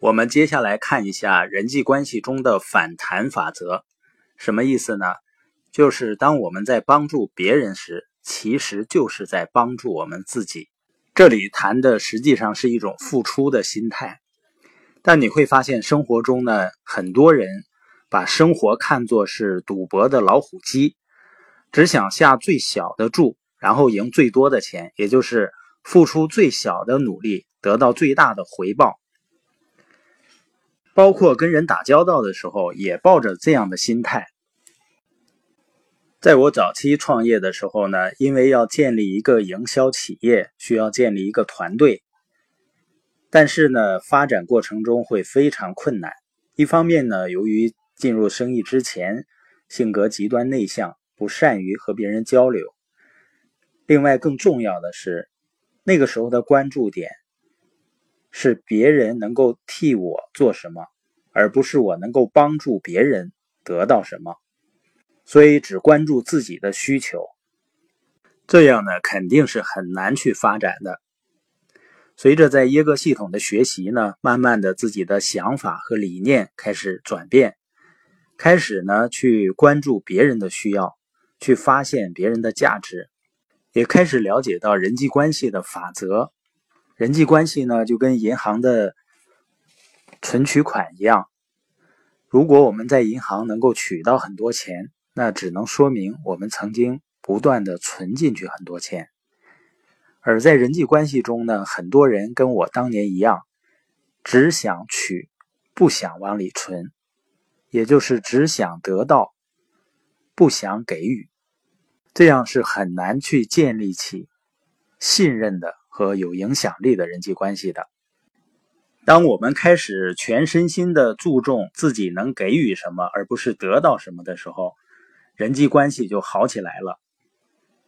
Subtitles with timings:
[0.00, 3.84] 我们接下来看一下人际关系中的反弹法则，
[4.36, 5.06] 什么意思呢？
[5.72, 10.68] 就是当我们在帮助别人时，其实就是在帮助我们自己。
[11.14, 14.20] 这里谈的实际上是一种付出的心态。
[15.00, 17.48] 但你会发现，生活中呢，很多人
[18.10, 20.96] 把生活看作是赌博的老虎机，
[21.72, 28.98] 只想下最小的注，然后赢最多的钱，也就是付出最小的努力，得到最大的回报。
[30.94, 34.28] 包括跟人打交道的时候，也抱着这样的心态。
[36.20, 42.02] 在我早期创业的时候呢，因为要建立一个营销企业，需要建立一个团队，
[43.28, 46.12] 但是呢，发展过程中会非常困难。
[46.54, 49.26] 一方面呢，由于进入生意之前，
[49.68, 52.62] 性格极端内向，不善于和别人交流；
[53.86, 55.28] 另外，更重要的是，
[55.82, 57.10] 那个时候的关注点。
[58.36, 60.84] 是别人能够替我做什么，
[61.30, 63.30] 而不是我能够帮助别人
[63.62, 64.34] 得到什么。
[65.24, 67.28] 所以只关注自己的需求，
[68.48, 71.00] 这样呢肯定是很难去发展的。
[72.16, 77.56] 随着在耶格系统的学习呢，慢慢的自己的想法和理念开始转变，
[78.36, 80.96] 开始呢去关注别人的需要，
[81.38, 83.08] 去发现别人的价值，
[83.72, 86.32] 也开始了解到人际关系的法则。
[87.04, 88.96] 人际关系呢，就跟银行的
[90.22, 91.28] 存取款一样。
[92.30, 99.10] 如果我们在银行能够取到很多钱，那只能说明我们曾经不断的存进去很多钱。
[100.22, 103.42] 而在人际关系中呢，很多人跟我当年一样，
[104.22, 105.28] 只想取，
[105.74, 106.90] 不想往里存，
[107.68, 109.34] 也就是只想得到，
[110.34, 111.28] 不想给予，
[112.14, 114.26] 这样是很难去建立起
[114.98, 115.74] 信任的。
[115.94, 117.86] 和有影响力的人际关系的。
[119.04, 124.72] 当我们开始全身心的注重自己能给予什么，而不是得到什么的时候，
[125.36, 126.98] 人际关系就好起来了，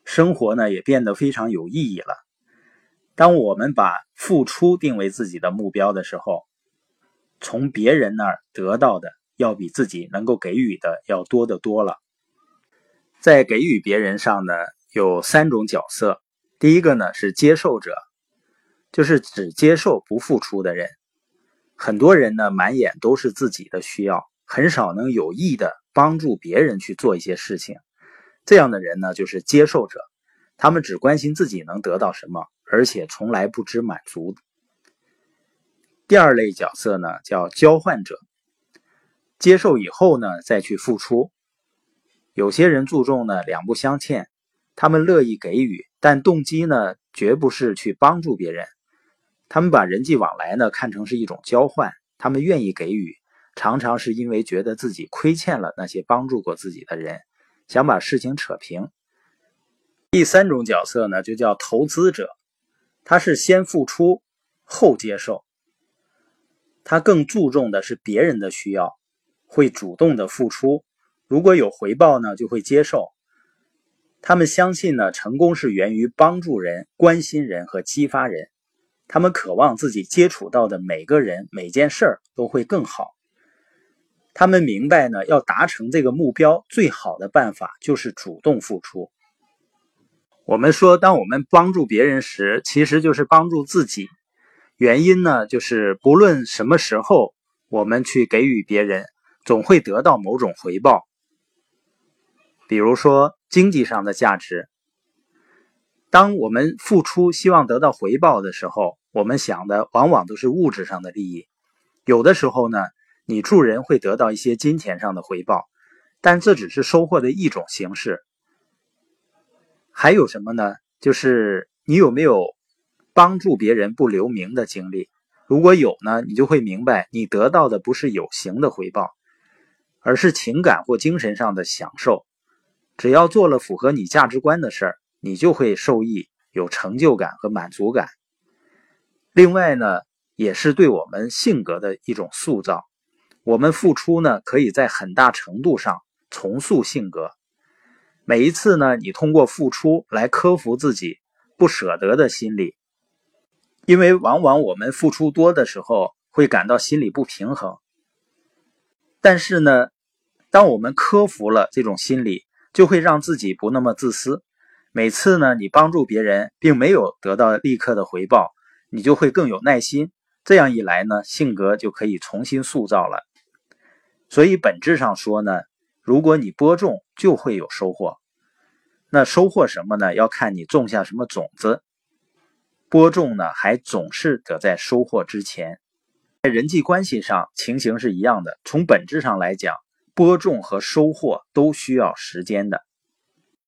[0.05, 2.15] 生活呢也变得非常有意义了。
[3.17, 6.45] 当我们把付出定为自己的目标的时候，
[7.41, 11.97] 从别人那儿得到的要比自己能够给予的要多得多了。
[13.19, 14.55] 在给予别人上呢，
[14.93, 16.23] 有三种角色。
[16.59, 17.95] 第一个呢是接受者，
[18.91, 20.89] 就是只接受不付出的人。
[21.75, 27.77] 很多人呢满眼都是自己的需要，很少能有意的帮助别人去做一些事情。
[28.47, 30.01] 这样的人呢就是接受者，
[30.57, 34.35] 他们只关心自己能得到什么，而且从来不知满足。
[36.09, 38.19] 第二类角色呢叫交换者，
[39.39, 41.31] 接受以后呢再去付出。
[42.33, 44.29] 有些人注重呢两不相欠。
[44.77, 48.67] 他们乐意给予，但动机呢，绝不是去帮助别人。
[49.49, 53.17] 他们把人际往来呢看成是一种交换，他们愿意给予，
[53.55, 57.21] 常常是因为觉得自己亏欠了那些帮助过自己的人，
[57.69, 58.91] 想把事情扯平。
[60.11, 62.29] 第三种角色呢，就叫投资者，
[63.03, 64.23] 他是先付出
[64.63, 65.45] 后接受，
[66.85, 68.99] 他更注重的是别人的需要，
[69.47, 70.85] 会主动的付出，
[71.29, 73.16] 如果有回报呢，就会接受。
[74.29, 78.49] 他们相信呢，成功是源于帮助人、关心人和激发人。
[79.07, 83.15] 他们渴望自己接触到的每个人、每件事儿都会更好。
[84.35, 89.13] 他们明白呢，要达成这个目标，最好的办法就是主动付出。
[90.45, 94.09] 我们说，当我们帮助别人时，其实就是帮助自己。
[94.77, 97.33] 原因呢，就是不论什么时候，
[97.69, 99.05] 我们去给予别人，
[99.45, 101.07] 总会得到某种回报。
[102.69, 103.36] 比如说。
[103.57, 104.69] 经济上的价值，
[106.11, 111.47] 当我们付出希望得到回报的时候，我们想的往往都是物质上的利益。
[112.05, 112.85] 有的时候呢，
[113.25, 115.65] 你助人会得到一些金钱上的回报，
[116.21, 118.21] 但这只是收获的一种形式。
[119.91, 120.75] 还有什么呢？
[121.01, 122.45] 就是你有没有
[123.15, 125.09] 帮助别人不留名的经历？
[125.47, 129.15] 如果有呢，你就会明白，你得到的不是有形的回报，
[130.01, 132.27] 而是情感或精神上的享受。
[132.97, 138.09] 只要做了符合你价值观的事儿，你就会受益，有成就感和满足感。
[139.33, 140.01] 另外呢，
[140.35, 142.85] 也是对我们性格的一种塑造。
[143.43, 146.01] 我们付出呢，可以在很大程度上
[146.31, 147.31] 重塑性格。
[148.25, 151.19] 每一次呢，你通过付出来克服自己
[151.57, 152.75] 不舍得的心理，
[153.85, 157.77] 因为往往我们付出多的时候会感到心理不平衡。
[159.21, 159.89] 但是呢，
[160.51, 162.46] 当我们克服了这种心理，
[162.77, 164.43] 就会让自己不那么自私。
[164.93, 168.53] 每次呢，你帮助别人，并没有得到立刻的回报，
[168.91, 170.13] 你就会更有耐心，
[170.45, 173.27] 这样一来呢，性格就可以重新塑造了。
[174.29, 175.63] 所以本质上说呢，
[176.03, 178.19] 如果你播种，就会有收获。
[179.09, 180.15] 那收获什么呢？
[180.15, 181.81] 要看你种下什么种子。
[182.91, 185.81] 播种呢，还总是得在收获之前。
[186.43, 188.59] 在人际关系上，情形是一样的。
[188.65, 189.77] 从本质上来讲，
[190.17, 192.86] 播种和收获都需要时间的。